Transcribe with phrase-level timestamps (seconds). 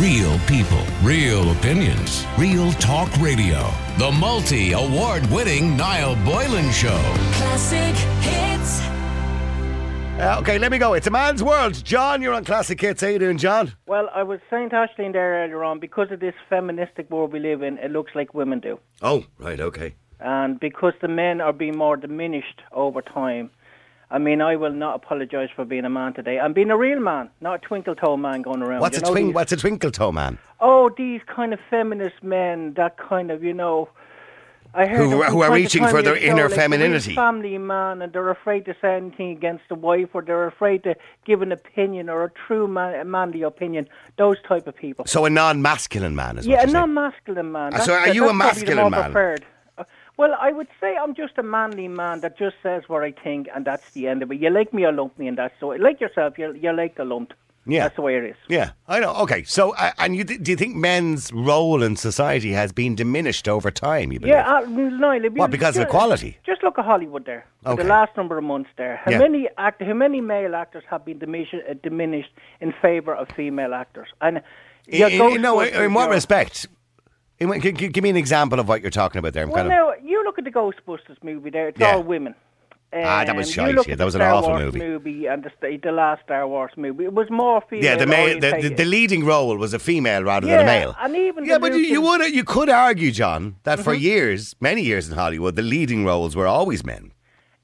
[0.00, 3.72] Real people, real opinions, real talk radio.
[3.96, 7.00] The multi award winning Niall Boylan Show.
[7.32, 8.82] Classic hits.
[10.20, 10.92] Uh, okay, let me go.
[10.92, 11.82] It's a man's world.
[11.82, 13.00] John, you're on Classic Hits.
[13.00, 13.72] How you doing, John?
[13.86, 17.38] Well, I was saying to Ashling there earlier on, because of this feministic world we
[17.38, 18.78] live in, it looks like women do.
[19.00, 19.94] Oh, right, okay.
[20.20, 23.50] And because the men are being more diminished over time,
[24.10, 26.38] I mean, I will not apologise for being a man today.
[26.38, 28.80] I'm being a real man, not a twinkle toe man going around.
[28.80, 29.26] What's You a know twink?
[29.28, 30.38] these- What's a twinkle toe man?
[30.60, 33.88] Oh, these kind of feminist men, that kind of, you know.
[34.74, 37.14] I heard Who- who are reaching for their inner like the real femininity.
[37.14, 40.94] family man, and they're afraid to say anything against the wife, or they're afraid to
[41.24, 43.88] give an opinion or a true man, manly opinion.
[44.18, 45.06] Those type of people.
[45.06, 47.74] So a non-masculine man is Yeah, what a non-masculine man.
[47.74, 49.02] Uh, so are you a that's masculine man?
[49.04, 49.44] Preferred.
[50.16, 53.48] Well, I would say I'm just a manly man that just says what I think,
[53.54, 54.40] and that's the end of it.
[54.40, 55.68] You like me or lump me, and that's so.
[55.68, 57.32] Like yourself, you're, you're like the lump.
[57.68, 57.82] Yeah.
[57.82, 58.36] That's the way it is.
[58.48, 59.12] Yeah, I know.
[59.22, 63.48] Okay, so uh, and you do you think men's role in society has been diminished
[63.48, 64.12] over time?
[64.12, 64.34] You believe?
[64.34, 66.38] Yeah, uh, you What, because of equality?
[66.46, 67.44] Just look at Hollywood there.
[67.66, 67.82] Okay.
[67.82, 69.00] The last number of months there.
[69.04, 69.18] How Yeah.
[69.18, 73.74] many act- How many male actors have been diminished, uh, diminished in favour of female
[73.74, 74.08] actors?
[74.20, 74.42] And
[74.86, 76.68] in, in, no, in, in what respect?
[77.40, 79.42] G- g- give me an example of what you're talking about there.
[79.42, 80.02] I'm Well, kind of.
[80.02, 81.68] now you look at the Ghostbusters movie there.
[81.68, 81.94] It's Yeah.
[81.94, 82.34] all women.
[82.94, 85.26] Ah, that was Um, shite, yeah, that was an Star awful Wars movie.
[85.26, 87.04] and the, the last Star Wars movie.
[87.04, 87.84] It was more female.
[87.84, 90.70] Yeah, the, male, the, the, the leading role was a female rather Yeah, than a
[90.70, 90.96] male.
[91.00, 93.84] and even yeah, but you, you would you could argue, John, that Mm-hmm.
[93.84, 97.12] for years, many years in Hollywood, the leading roles were always men.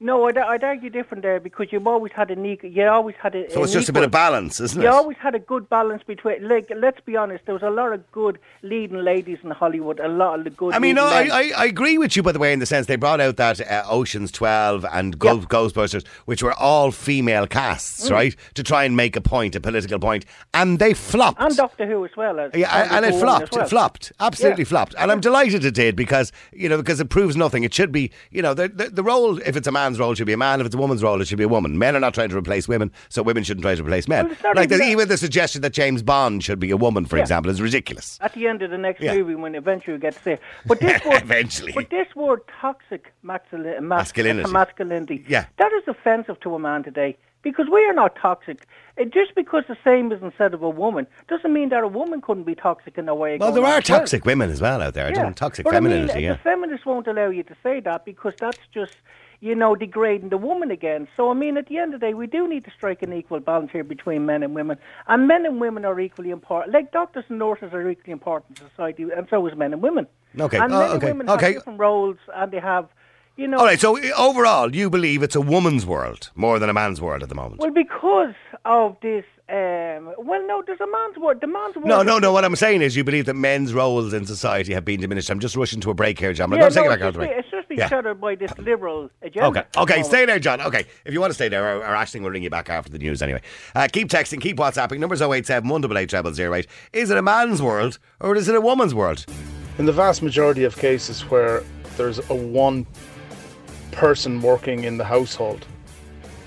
[0.03, 2.69] No, I'd, I'd argue different there because you've always had an equal.
[2.69, 3.49] You always had a.
[3.51, 4.83] So it's just a bit of balance, isn't it?
[4.83, 6.45] You always had a good balance between.
[6.47, 10.01] Like, let's be honest, there was a lot of good leading ladies in Hollywood.
[10.01, 10.73] A lot of the good.
[10.73, 11.29] I mean, no, I.
[11.31, 13.61] I, I agree with you, by the way, in the sense they brought out that
[13.61, 15.45] uh, Ocean's 12 and Go- Yeah.
[15.45, 18.11] Ghostbusters, which were all female casts, Mm.
[18.11, 18.35] right?
[18.55, 20.25] To try and make a point, a political point.
[20.53, 21.41] And they flopped.
[21.41, 22.41] and Doctor Who as well.
[22.41, 23.53] As Yeah, and, and it flopped.
[23.55, 23.63] well.
[23.63, 24.11] It flopped.
[24.19, 24.69] Absolutely Yeah.
[24.69, 24.95] flopped.
[24.97, 27.63] And I'm delighted it did because you know because it proves nothing.
[27.63, 29.37] It should be you know the, the the role.
[29.39, 30.59] If it's a man's role, should be a man.
[30.59, 31.77] If it's a woman's role, it should be a woman.
[31.77, 34.35] Men are not trying to replace women, so women shouldn't try to replace men.
[34.43, 37.17] Well, like even the, even the suggestion that James Bond should be a woman, for
[37.17, 37.21] Yeah.
[37.23, 38.17] example, is ridiculous.
[38.21, 39.13] At the end of the next Yeah.
[39.15, 41.73] movie, when eventually we get to say, but this word, Eventually.
[41.73, 44.51] but this word toxic maxili- mas- Masculinity.
[44.51, 45.45] masculinity, Yeah.
[45.57, 48.65] that is offensive to a man today because we are not toxic.
[48.95, 52.21] It, just because the same is instead of a woman doesn't mean that a woman
[52.21, 53.37] couldn't be toxic in a way.
[53.39, 53.81] Well, there are well.
[53.81, 55.09] toxic women as well out there.
[55.09, 55.31] Yeah.
[55.31, 56.11] Toxic but femininity.
[56.11, 56.33] I mean, yeah.
[56.33, 58.95] the feminists won't allow you to say that because that's just,
[59.43, 61.05] you know, degrading the woman again.
[61.17, 63.11] So, I mean, at the end of the day, we do need to strike an
[63.11, 64.77] equal balance here between men and women.
[65.07, 66.73] And men and women are equally important.
[66.73, 70.07] Like doctors and nurses are equally important in society, and so is men and women.
[70.39, 70.57] Okay.
[70.59, 70.93] And Oh, men okay.
[70.93, 71.45] and women Okay.
[71.47, 72.87] have different roles, and they have,
[73.35, 73.57] you know.
[73.57, 73.81] All right.
[73.81, 77.27] So uh, overall, you believe it's a woman's world more than a man's world at
[77.27, 77.59] the moment.
[77.59, 79.25] Well, because of this.
[79.49, 81.41] Um, well, no, there's a man's world.
[81.41, 81.89] The man's world.
[81.89, 82.31] No, no, no.
[82.31, 85.29] What I'm saying is, you believe that men's roles in society have been diminished.
[85.29, 86.45] I'm just rushing to a break here, John.
[86.45, 87.39] I'm Yeah, going to take no, it back out just, the be- break.
[87.39, 87.89] it's just been Yeah.
[87.89, 89.47] shuttered by this liberal agenda.
[89.47, 90.61] Okay, at the okay, stay there, John.
[90.61, 92.91] Okay, if you want to stay there, or, or Ashling will ring you back after
[92.91, 93.41] the news anyway.
[93.75, 94.99] Uh, keep texting, keep WhatsApping.
[94.99, 96.67] Numbers 087 188 0008.
[96.93, 99.25] Is it a man's world or is it a woman's world?
[99.77, 101.63] In the vast majority of cases where
[101.97, 102.85] there's a one
[103.91, 105.65] person working in the household,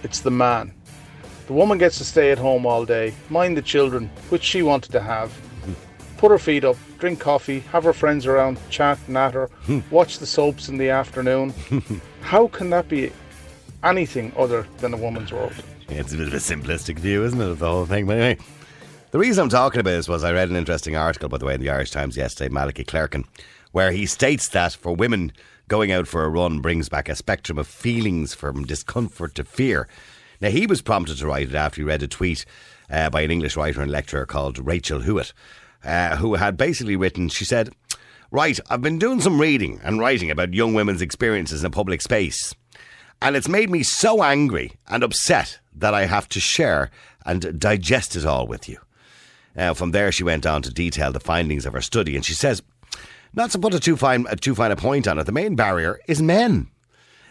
[0.03, 0.73] it's the man.
[1.47, 4.93] The woman gets to stay at home all day, mind the children, which she wanted
[4.93, 5.33] to have,
[6.17, 9.51] put her feet up, drink coffee, have her friends around, chat, natter,
[9.91, 11.53] watch the soaps in the afternoon.
[12.21, 13.13] How can that be
[13.85, 15.53] anything other than a woman's world?
[15.89, 18.07] Yeah, it's a bit of a simplistic view, isn't it, of the whole thing?
[18.07, 18.39] But anyway,
[19.13, 21.55] the reason I'm talking about this was I read an interesting article, by the way,
[21.55, 23.25] in the Irish Times yesterday, Malachy Clerkin,
[23.73, 25.33] where he states that for women,
[25.69, 29.89] going out for a run brings back a spectrum of feelings from discomfort to fear.
[30.41, 32.45] Now, he was prompted to write it after he read a tweet
[32.91, 35.33] uh, by an English writer and lecturer called Rachel Hewitt,
[35.87, 37.71] uh, who had basically written, she said,
[38.31, 42.55] Right, I've been doing some reading and writing about young women's experiences in public space.
[43.23, 46.91] And it's made me so angry and upset that I have to share
[47.25, 48.79] and digest it all with you.
[49.55, 52.35] Now, from there, she went on to detail the findings of her study, and she
[52.35, 52.63] says,
[53.35, 55.57] not to put a too fine, a too fine a point on it, the main
[55.57, 56.69] barrier is men.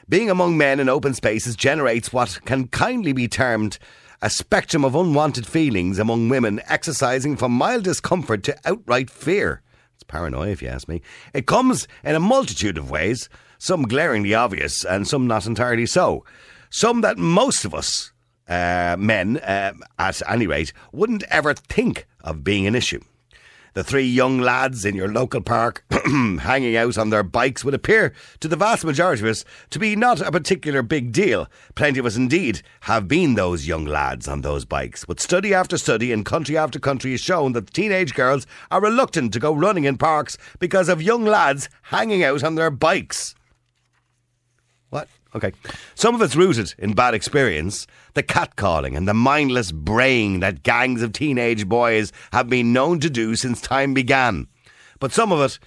[0.08, 3.80] Being among men in open spaces generates what can kindly be termed
[4.25, 9.62] a spectrum of unwanted feelings among women, exercising from mild discomfort to outright fear.
[9.94, 11.04] It's paranoia, if you ask me.
[11.36, 13.30] It comes in a multitude of ways,
[13.60, 16.25] some glaringly obvious and some not entirely so.
[16.72, 18.13] Some that most of us,
[18.50, 23.01] uh, men, uh, at any rate, wouldn't ever think of being an issue.
[23.75, 28.13] The three young lads in your local park hanging out on their bikes would appear
[28.39, 31.50] to the vast majority of us to be not a particular big deal.
[31.75, 35.04] Plenty of us indeed have been those young lads on those bikes.
[35.04, 39.33] But study after study and country after country has shown that teenage girls are reluctant
[39.33, 43.36] to go running in parks because of young lads hanging out on their bikes.
[45.36, 45.52] Okay.
[45.96, 51.02] Some of it's rooted in bad experience, the catcalling and the mindless braying that gangs
[51.02, 54.48] of teenage boys have been known to do since time began.
[55.00, 55.60] But some of it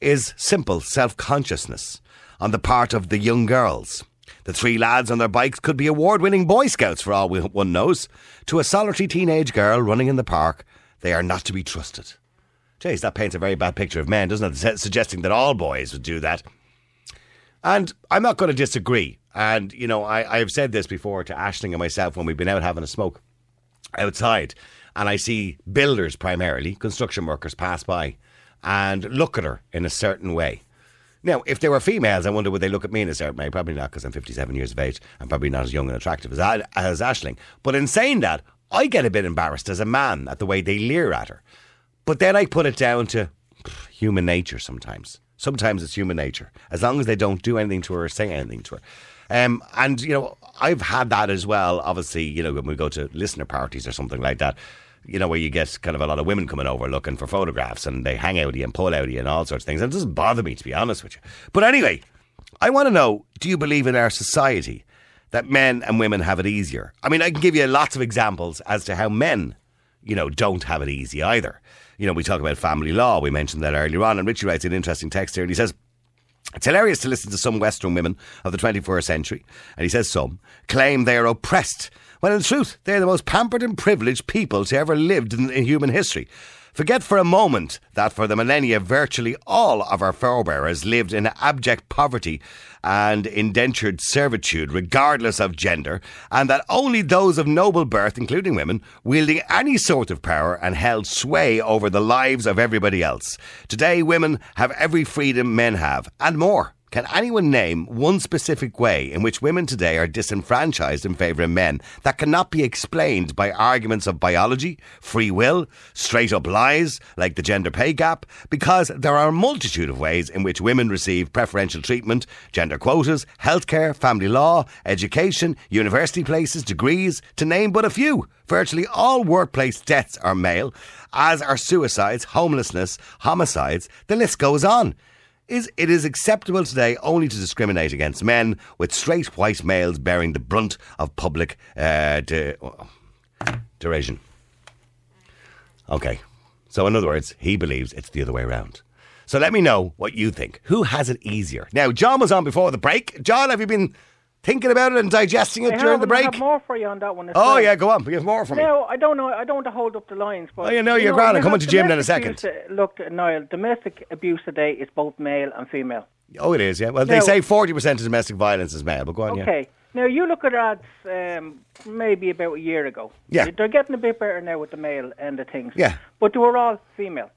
[0.00, 2.00] is simple self consciousness
[2.38, 4.04] on the part of the young girls.
[4.44, 7.72] The three lads on their bikes could be award winning Boy Scouts for all one
[7.72, 8.08] knows.
[8.46, 10.64] To a solitary teenage girl running in the park,
[11.00, 12.12] they are not to be trusted.
[12.78, 14.78] Jeez, that paints a very bad picture of men, doesn't it?
[14.78, 16.44] Suggesting that all boys would do that.
[17.66, 19.18] And I'm not going to disagree.
[19.34, 22.46] And, you know, I, I've said this before to Ashling and myself when we've been
[22.46, 23.20] out having a smoke
[23.98, 24.54] outside.
[24.94, 28.18] And I see builders primarily, construction workers pass by
[28.62, 30.62] and look at her in a certain way.
[31.24, 33.36] Now, if they were females, I wonder would they look at me in a certain
[33.36, 33.50] way?
[33.50, 35.00] Probably not, because I'm 57 years of age.
[35.18, 37.36] I'm probably not as young and attractive as, as Ashling.
[37.64, 40.60] But in saying that, I get a bit embarrassed as a man at the way
[40.60, 41.42] they leer at her.
[42.04, 43.30] But then I put it down to
[43.90, 45.20] human nature sometimes.
[45.36, 48.32] Sometimes it's human nature, as long as they don't do anything to her or say
[48.32, 48.80] anything to her.
[49.28, 52.88] Um, and, you know, I've had that as well, obviously, you know, when we go
[52.90, 54.56] to listener parties or something like that,
[55.04, 57.26] you know, where you get kind of a lot of women coming over looking for
[57.26, 59.80] photographs and they hang out you and pull out you and all sorts of things.
[59.80, 61.20] And it doesn't bother me, to be honest with you.
[61.52, 62.00] But anyway,
[62.60, 64.84] I want to know do you believe in our society
[65.30, 66.92] that men and women have it easier?
[67.02, 69.54] I mean, I can give you lots of examples as to how men,
[70.06, 71.60] you know, don't have it easy either
[71.98, 73.20] you know, we talk about family law.
[73.20, 74.18] We mentioned that earlier on.
[74.18, 75.74] And Richie writes an interesting text here and he says,
[76.54, 79.44] it's hilarious to listen to some Western women of the 21st century,
[79.76, 80.38] and he says some,
[80.68, 84.64] claim they are oppressed, when in truth they are the most pampered and privileged people
[84.64, 86.28] to ever lived in, in human history.
[86.76, 91.30] Forget for a moment that for the millennia, virtually all of our forebears lived in
[91.40, 92.38] abject poverty
[92.84, 98.82] and indentured servitude, regardless of gender, and that only those of noble birth, including women,
[99.04, 103.38] wielding any sort of power and held sway over the lives of everybody else.
[103.68, 106.75] Today, women have every freedom men have, and more.
[106.92, 111.50] Can anyone name one specific way in which women today are disenfranchised in favour of
[111.50, 117.34] men that cannot be explained by arguments of biology, free will, straight up lies like
[117.34, 118.24] the gender pay gap?
[118.50, 123.26] Because there are a multitude of ways in which women receive preferential treatment, gender quotas,
[123.42, 128.28] healthcare, family law, education, university places, degrees, to name but a few.
[128.46, 130.72] Virtually all workplace deaths are male,
[131.12, 133.88] as are suicides, homelessness, homicides.
[134.06, 134.94] The list goes on
[135.48, 140.32] is it is acceptable today only to discriminate against men, with straight white males bearing
[140.32, 142.56] the brunt of public uh, de-
[143.78, 144.20] derision.
[145.88, 146.20] Okay,
[146.68, 148.82] so in other words, he believes it's the other way around.
[149.26, 150.60] So let me know what you think.
[150.64, 151.68] Who has it easier?
[151.72, 153.20] Now, John was on before the break.
[153.22, 153.94] John, have you been
[154.46, 156.22] thinking about it and digesting it I during the break?
[156.22, 157.30] I have more for you on that one.
[157.30, 157.60] oh well.
[157.60, 158.04] yeah, go on.
[158.04, 158.62] Give more for me.
[158.62, 159.28] No, I don't know.
[159.28, 161.34] I don't want to hold up the lines, but Oh, you know, you're grand.
[161.34, 162.38] you I'm coming to Jim in a second.
[162.38, 166.06] abuse, uh, look, Niall, domestic abuse today is both male and female.
[166.38, 166.80] Oh, it is.
[166.80, 166.90] Yeah.
[166.90, 169.04] Well, they say forty percent of domestic violence is male.
[169.04, 169.36] But go on.
[169.36, 169.42] Yeah.
[169.42, 169.68] Okay.
[169.94, 173.12] Now you look at ads um, maybe about a year ago.
[173.30, 173.46] Yeah.
[173.56, 175.72] They're getting a bit better now with the male end of things.
[175.74, 175.96] Yeah.
[176.20, 177.30] But they were all female.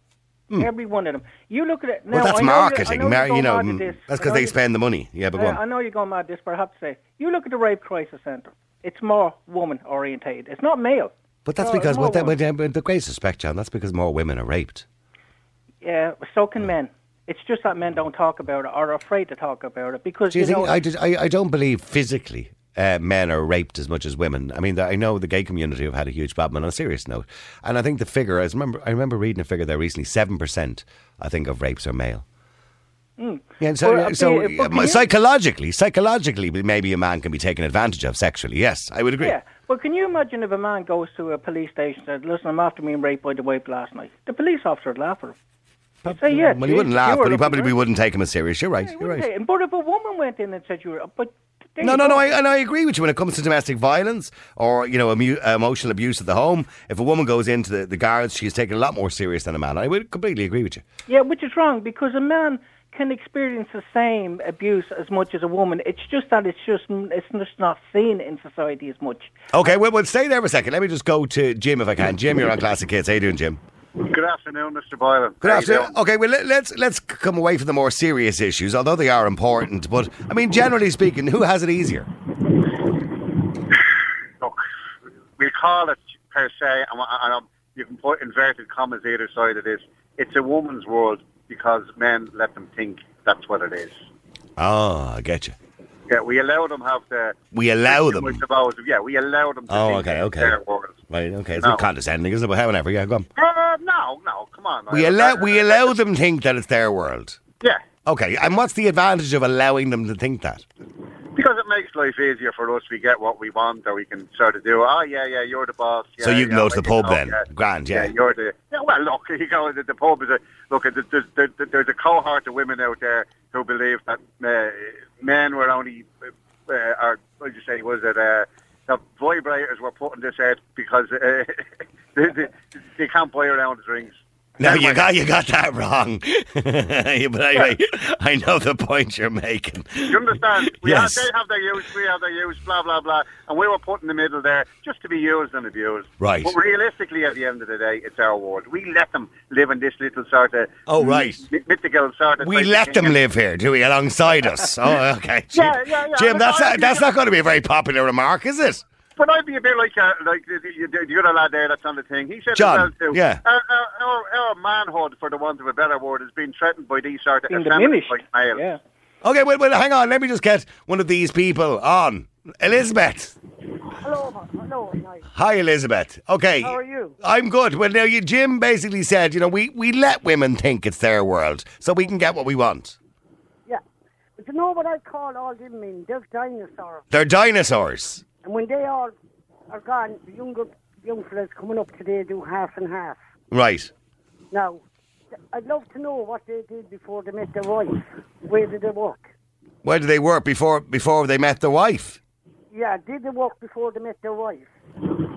[0.52, 1.22] Every one of them.
[1.48, 2.18] You look at it now.
[2.18, 2.94] Well, that's I know marketing.
[3.02, 4.04] You, know Mar- you're know, going mad mm, at this.
[4.08, 5.10] that's because they spend the money.
[5.14, 5.58] Yeah, but go I, on.
[5.58, 7.52] I know you're going mad at this, but I have to say, you look at
[7.52, 8.52] the rape crisis centre.
[8.84, 10.48] It's more woman orientated.
[10.48, 11.12] It's not male.
[11.44, 12.56] But that's No, because the, women.
[12.56, 13.56] but the, great suspect, John.
[13.56, 14.86] That's because more women are raped.
[15.82, 16.52] Yeah, so Hmm.
[16.52, 16.90] can men.
[17.28, 20.04] It's just that men don't talk about it or are afraid to talk about it
[20.04, 20.58] because Do you you think?
[20.66, 20.66] know.
[20.74, 24.52] I, did, I, I don't believe physically uh, men are raped as much as women.
[24.56, 26.64] I mean, I know the gay community have had a huge problem.
[26.64, 27.26] On a serious note,
[27.64, 28.40] and I think the figure.
[28.40, 28.82] I remember.
[28.86, 30.06] I remember reading a figure there recently.
[30.06, 30.86] Seven percent,
[31.20, 32.26] I think, of rapes are male.
[33.60, 38.06] Yeah, so, Well, uh, so uh, psychologically, psychologically, maybe a man can be taken advantage
[38.06, 38.58] of sexually.
[38.58, 39.28] Yes, I would agree.
[39.28, 42.30] Yeah, Well, can you imagine if a man goes to a police station and says,
[42.30, 44.12] "Listen, I'm after being raped by the wife last night"?
[44.26, 46.18] The police officer would laugh at him.
[46.22, 48.62] Say, "Yeah." Well, he wouldn't laugh, but he probably good." wouldn't take him as serious.
[48.62, 48.88] You're right.
[48.88, 49.22] Yeah, You're right.
[49.24, 51.34] say- But if a woman went in and said you were, but
[51.86, 52.16] there No, no, go.
[52.16, 52.20] no.
[52.20, 55.12] I, and I agree with you when it comes to domestic violence or you know
[55.12, 56.66] emu- uh, emotional abuse at the home.
[56.90, 59.56] If a woman goes into the, the guards, she's taken a lot more serious than
[59.56, 59.78] a man.
[59.78, 60.82] I would completely agree with you.
[61.08, 62.60] Yeah, which is wrong because a man
[62.92, 65.82] can experience the same abuse as much as a woman.
[65.86, 69.22] It's just that it's just it's just not seen in society as much.
[69.54, 70.74] Okay, well, we'll stay there for a second.
[70.74, 72.18] Let me just go to Jim if I can.
[72.18, 73.08] Jim, you're on Classic Hits.
[73.08, 73.60] How you doing, Jim?
[73.96, 74.98] Good afternoon, Mr.
[74.98, 75.34] Boylan.
[75.40, 75.88] Good How afternoon.
[75.98, 79.26] Okay, well let, let's let's come away from the more serious issues, although they are
[79.26, 79.90] important.
[79.90, 82.06] But I mean, generally speaking, who has it easier?
[84.42, 84.54] Look,
[85.38, 85.98] we call it
[86.32, 89.82] per se, and, you can put inverted commas either side of this.
[90.18, 93.92] it's a woman's world because men let them think that's what it is.
[94.58, 95.54] Oh, I get you.
[96.12, 97.34] Yeah, we allow them have the.
[97.52, 98.26] We allow them.
[98.86, 100.40] Yeah, we allow them to Oh, think okay, okay.
[100.42, 100.86] their world.
[101.08, 101.56] Right, okay.
[101.56, 101.72] It's No.
[101.72, 102.48] not condescending, is it?
[102.48, 103.26] But however, yeah, go on.
[103.38, 104.88] Uh, no, no, come on.
[104.94, 107.40] We allow Uh, we allow them think that it's their world.
[107.64, 110.66] Yeah, Okay, and what's the advantage of allowing them to think that?
[111.40, 112.84] because it makes life easier for us.
[112.92, 114.84] We get what we want, or we can sort of do.
[114.84, 116.06] Oh yeah, yeah, you're the boss.
[116.18, 117.30] Yeah, So you can yeah, go to the pub then.
[117.30, 118.06] know, Grand, yeah.
[118.06, 118.54] you're the.
[118.74, 120.22] Yeah, well, look, you go to the pub.
[120.24, 124.20] Is a, look, there's, there's, there's, a cohort of women out there who believe that
[124.44, 124.72] uh,
[125.22, 127.82] men were only, uh, or what did you say?
[127.84, 128.44] Was it uh,
[128.88, 131.46] that vibrators were put in this earth because uh,
[132.16, 132.48] they, they,
[132.98, 134.16] they can't buy around the drinks.
[134.60, 136.20] No, you got you got that wrong.
[136.54, 137.78] but anyway,
[138.20, 139.86] I know the point you're making.
[139.96, 140.72] You understand?
[140.84, 141.16] We Yes.
[141.16, 143.24] have, they have their use, we have their use, blah, blah, blah.
[143.48, 146.08] And we were put in the middle there just to be used and abused.
[146.20, 146.44] Right.
[146.44, 148.68] But realistically, at the end of the day, it's our world.
[148.68, 150.68] We let them live in this little sort of.
[150.88, 151.36] Oh, right.
[151.52, 152.48] my- Mythical sort of.
[152.48, 154.78] We let them live here, do we, alongside us?
[154.90, 155.46] Oh, okay.
[155.50, 156.16] Jim, Yeah, yeah, yeah.
[156.18, 158.84] Jim that's not, that's not going to be a very popular remark, is it?
[159.20, 161.68] But I'd be a bit like uh, like the, the, the, the other lad there
[161.68, 162.28] that's on the thing.
[162.30, 163.18] He said John, as well too.
[163.18, 163.42] yeah.
[163.46, 166.88] Our, our, our, our manhood, for the want of a better word, is being threatened
[166.88, 168.12] by these sort of Being effeminate diminished.
[168.34, 168.58] like.
[168.58, 168.78] Yeah.
[169.26, 170.10] Okay, wait, wait, hang on.
[170.10, 172.28] Let me just get one of these people on.
[172.62, 173.38] Elizabeth.
[173.60, 175.22] Hello, hello, nice.
[175.34, 176.20] Hi, Elizabeth.
[176.30, 176.62] Okay.
[176.62, 177.14] How are you?
[177.22, 177.76] I'm good.
[177.76, 181.24] Well, now, you, Jim basically said, you know, we, we let women think it's their
[181.26, 182.98] world so we can get what we want.
[183.68, 183.80] Yeah.
[184.38, 186.06] But you know what I call all them men?
[186.08, 187.04] They're dinosaurs.
[187.12, 188.24] They're dinosaurs.
[188.50, 189.12] And when they all
[189.70, 190.66] are gone, the younger
[191.04, 193.16] young fellas coming up today do half and half.
[193.52, 193.92] Right.
[194.52, 194.80] Now,
[195.54, 198.04] I'd love to know what they did before they met their wife.
[198.42, 199.20] Where did they work?
[199.84, 202.24] Where did they work before before they met their wife?
[202.74, 204.68] Yeah, did they work before they met their wife?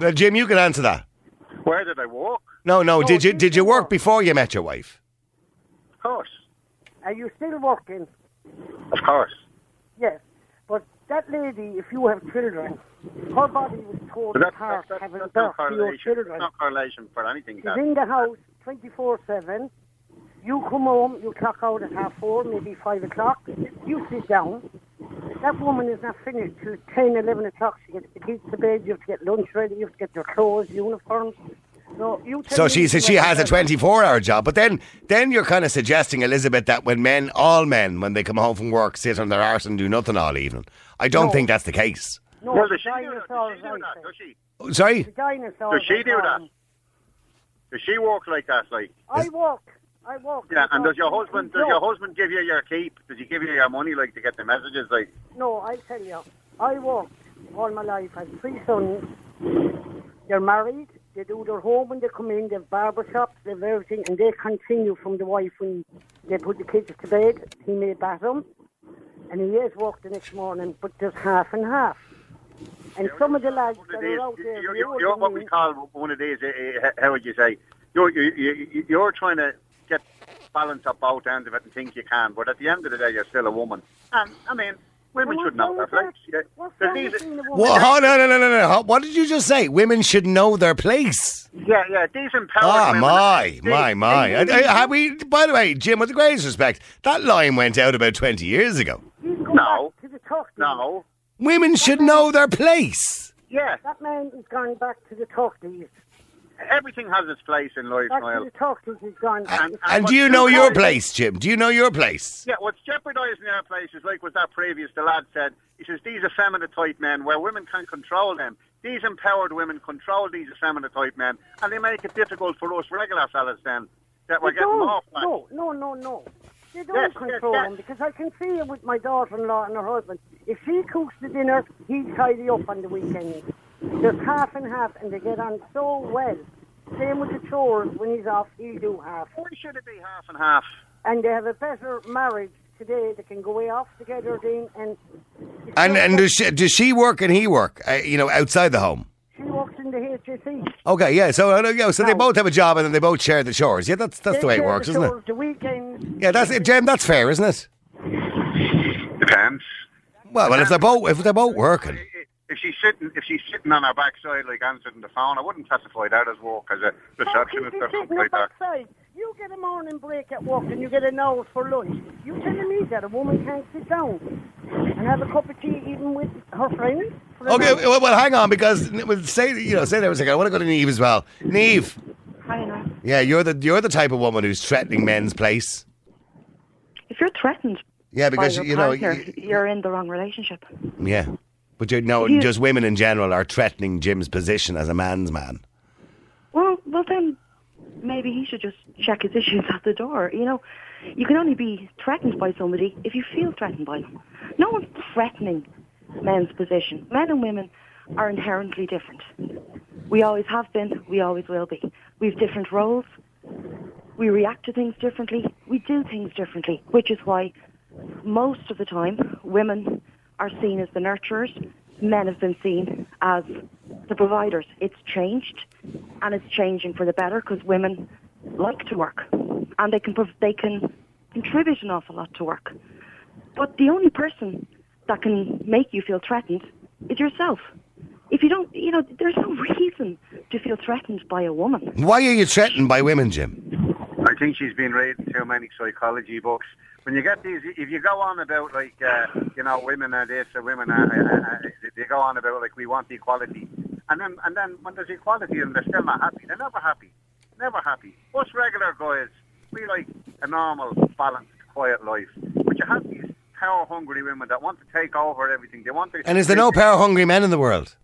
[0.00, 1.04] Well, Jim, you can answer that.
[1.64, 2.40] Where did I walk?
[2.64, 3.00] No, no.
[3.00, 3.90] No, did you did did you you work work?
[3.90, 5.02] before you met your wife?
[5.92, 6.32] Of course.
[7.04, 8.06] Are you still working?
[8.90, 9.34] Of course.
[10.00, 10.18] Yes.
[10.66, 12.78] But that lady, if you have children,
[13.34, 15.70] her body was torn But that's, apart that's, that's, having that's no birth to your
[15.78, 15.98] correlation.
[16.04, 16.28] children.
[16.28, 17.56] That's no correlation for anything.
[17.56, 17.78] She's That.
[17.78, 19.70] in the house 24 7.
[20.44, 23.38] You come home, you clock out at half four, maybe five o'clock.
[23.86, 24.68] You sit down.
[25.40, 27.76] That woman is not finished till 10, 11 o'clock.
[27.86, 29.98] She gets the kids to bed, you have to get lunch ready, you have to
[29.98, 31.34] get their clothes, uniforms.
[31.98, 35.30] No, you tell So she says she has a 24 hour job, but then then
[35.30, 38.70] you're kind of suggesting, Elizabeth, that when men, all men, when they come home from
[38.70, 40.64] work, sit on their arse and do nothing all evening.
[40.98, 41.32] I don't No.
[41.32, 42.18] think that's the case.
[42.44, 43.28] No, well, the does she do that?
[43.28, 44.02] Does she do that?
[44.02, 44.36] Does she?
[44.60, 45.02] Oh, Sorry?
[45.02, 45.80] The dinosaurs.
[45.80, 46.40] Does she do that?
[47.70, 48.64] Does she walk like that?
[48.70, 49.62] Like, I walk.
[50.04, 50.46] I walk.
[50.52, 50.66] yeah.
[50.72, 51.52] And does your husband?
[51.52, 52.98] Does your husband give you your keep?
[53.08, 54.88] Does he give you your money, like to get the messages?
[54.90, 56.18] Like, No, I tell you,
[56.58, 57.12] I worked
[57.56, 58.10] all my life.
[58.16, 59.04] I have three sons.
[60.28, 60.88] They're married.
[61.14, 62.48] They do their home when they come in.
[62.48, 63.36] They have barber shops.
[63.44, 65.84] They have everything, and they continue from the wife when
[66.28, 67.54] they put the kids to bed.
[67.64, 68.44] He may bat them,
[69.30, 70.74] and he has worked the next morning.
[70.80, 71.96] But there's half and half.
[72.98, 75.00] And some of the lads one of that these, are out there, you're, the you're,
[75.00, 76.38] you're what we call one of these.
[76.42, 77.56] Uh, how would you say?
[77.94, 78.32] You're you,
[78.72, 79.54] you, you're trying to
[79.88, 80.00] get
[80.54, 82.92] balance up both ends of it and think you can, but at the end of
[82.92, 83.82] the day, you're still a woman.
[84.12, 84.74] And I mean,
[85.14, 86.06] women Well, should know their place.
[86.26, 86.40] with Yeah.
[86.56, 87.58] What's these- with being a woman?
[87.58, 88.82] Well, no, no, no, no, no.
[88.82, 89.68] What did you just say?
[89.68, 91.48] Women should know their place.
[91.66, 93.00] yeah, yeah, these empowered Ah, women.
[93.02, 94.28] my, they- my, my.
[94.28, 97.56] they- And, uh, have we, by the way, Jim, with the greatest respect, that line
[97.56, 99.02] went out about 20 years ago.
[99.22, 99.92] He's No.
[100.00, 100.50] back to the talk.
[100.56, 101.04] no,
[101.42, 103.32] Women should know their place.
[103.50, 105.88] yeah, That man is going back to the talkies.
[106.70, 108.44] everything has its place in life, Back to Niall.
[108.44, 108.94] the talk days.
[109.00, 109.44] He's gone.
[109.48, 111.36] And- And do you know your place, Jim?
[111.36, 112.44] Do you know your place?
[112.46, 116.22] Yeah, what's jeopardising our places, like was that previous, the lad said, he says, these
[116.22, 121.16] effeminate type men, where women can control them, these empowered women control these effeminate type
[121.16, 123.88] men, and they make it difficult for us regular fellas then,
[124.28, 124.88] that we're They getting don't.
[124.88, 125.04] off.
[125.12, 125.24] like.
[125.24, 126.24] No, no, no, no.
[126.74, 127.66] They don't Yes, yes, control yes.
[127.68, 130.18] him because I can see it with my daughter-in-law and her husband.
[130.46, 133.44] If she cooks the dinner, he tidy up on the weekends.
[133.80, 136.36] There's half and half, and they get on so well.
[136.98, 137.88] Same with the chores.
[137.96, 139.28] When he's off, he'll do half.
[139.34, 140.64] Why should it be half and half?
[141.04, 143.12] And they have a better marriage today.
[143.16, 144.96] They can go way off together then, and
[145.76, 148.80] And and does she, does she work and he work, uh, you know, outside the
[148.80, 149.06] home?
[149.42, 150.66] She works in the HSE.
[150.86, 151.30] Okay, yeah.
[151.30, 152.18] So, uh, yeah, so they No.
[152.18, 153.88] both have a job and then they both share the chores.
[153.88, 155.26] Yeah, that's that's the way it works, the isn't it?
[155.26, 156.04] The weekends.
[156.18, 156.84] Yeah, that's it, Jim.
[156.86, 157.68] That's fair, isn't it?
[159.18, 159.62] Depends.
[160.32, 161.98] Well, well, if they're both if they're both working,
[162.48, 165.68] If she's sitting, if she's sitting on her backside, like answering the phone, I wouldn't
[165.68, 168.50] classify that as work as a receptionist or How can something you like that.
[168.60, 168.88] outside?
[169.42, 172.00] You get a morning break at work and you get an hour for lunch.
[172.24, 174.20] You telling me that a woman can't sit down
[174.70, 177.12] and have a cup of tea even with her friends?
[177.38, 177.70] for an okay.
[177.70, 177.76] hour?
[177.76, 178.88] Well, well, hang on because
[179.28, 180.32] say you know say there was a second.
[180.32, 181.26] I want to go to Neve as well.
[181.44, 181.98] Neve,
[182.46, 182.86] Hi, Niall.
[183.02, 185.86] Yeah, you're the you're the type of woman who's threatening men's place.
[187.10, 187.78] If you're threatened
[188.12, 190.64] Yeah, because by your you know, partner, y- you're in the wrong relationship.
[191.02, 191.26] yeah.
[191.78, 195.32] But you know, You- just women in general are threatening Jim's position as a man's
[195.32, 195.58] man.
[196.52, 197.36] Well, well then,
[198.02, 200.30] maybe he should just check his issues at the door.
[200.32, 200.60] You know,
[201.16, 204.20] you can only be threatened by somebody if you feel threatened by them.
[204.58, 205.66] No one's threatening
[206.22, 207.06] men's position.
[207.10, 207.70] Men and women
[208.16, 209.22] are inherently different.
[210.08, 211.02] We always have been.
[211.08, 211.80] We always will be.
[212.18, 213.04] We have different roles.
[214.18, 215.44] We react to things differently.
[215.66, 217.52] We do things differently, which is why
[218.24, 220.02] most of the time women
[220.38, 221.72] are seen as the nurturers.
[222.02, 223.44] Men have been seen as
[224.08, 224.66] the providers.
[224.80, 225.64] It's changed,
[226.20, 228.08] and it's changing for the better because women
[228.56, 230.92] like to work, and they can they can
[231.32, 232.72] contribute an awful lot to work.
[233.54, 234.66] But the only person
[235.06, 236.62] that can make you feel threatened
[237.08, 237.60] is yourself.
[238.32, 240.18] If you don't, you know, there's no reason
[240.50, 241.92] to feel threatened by a woman.
[241.96, 243.94] Why are you threatened by women, Jim?
[244.26, 246.66] I think she's been reading too many psychology books.
[247.04, 250.26] When you get these, if you go on about like, uh, you know, women are
[250.26, 253.66] this or women are, uh, uh, they go on about like we want equality,
[254.08, 257.10] and then and then when there's equality and they're still not happy, they're never happy,
[257.58, 258.14] never happy.
[258.34, 259.28] Us regular guys,
[259.72, 260.06] we like
[260.42, 262.28] a normal, balanced, quiet life.
[262.64, 265.82] But you have these power-hungry women that want to take over everything.
[265.84, 266.22] They want to.
[266.24, 267.96] And is there no power hungry men in the world?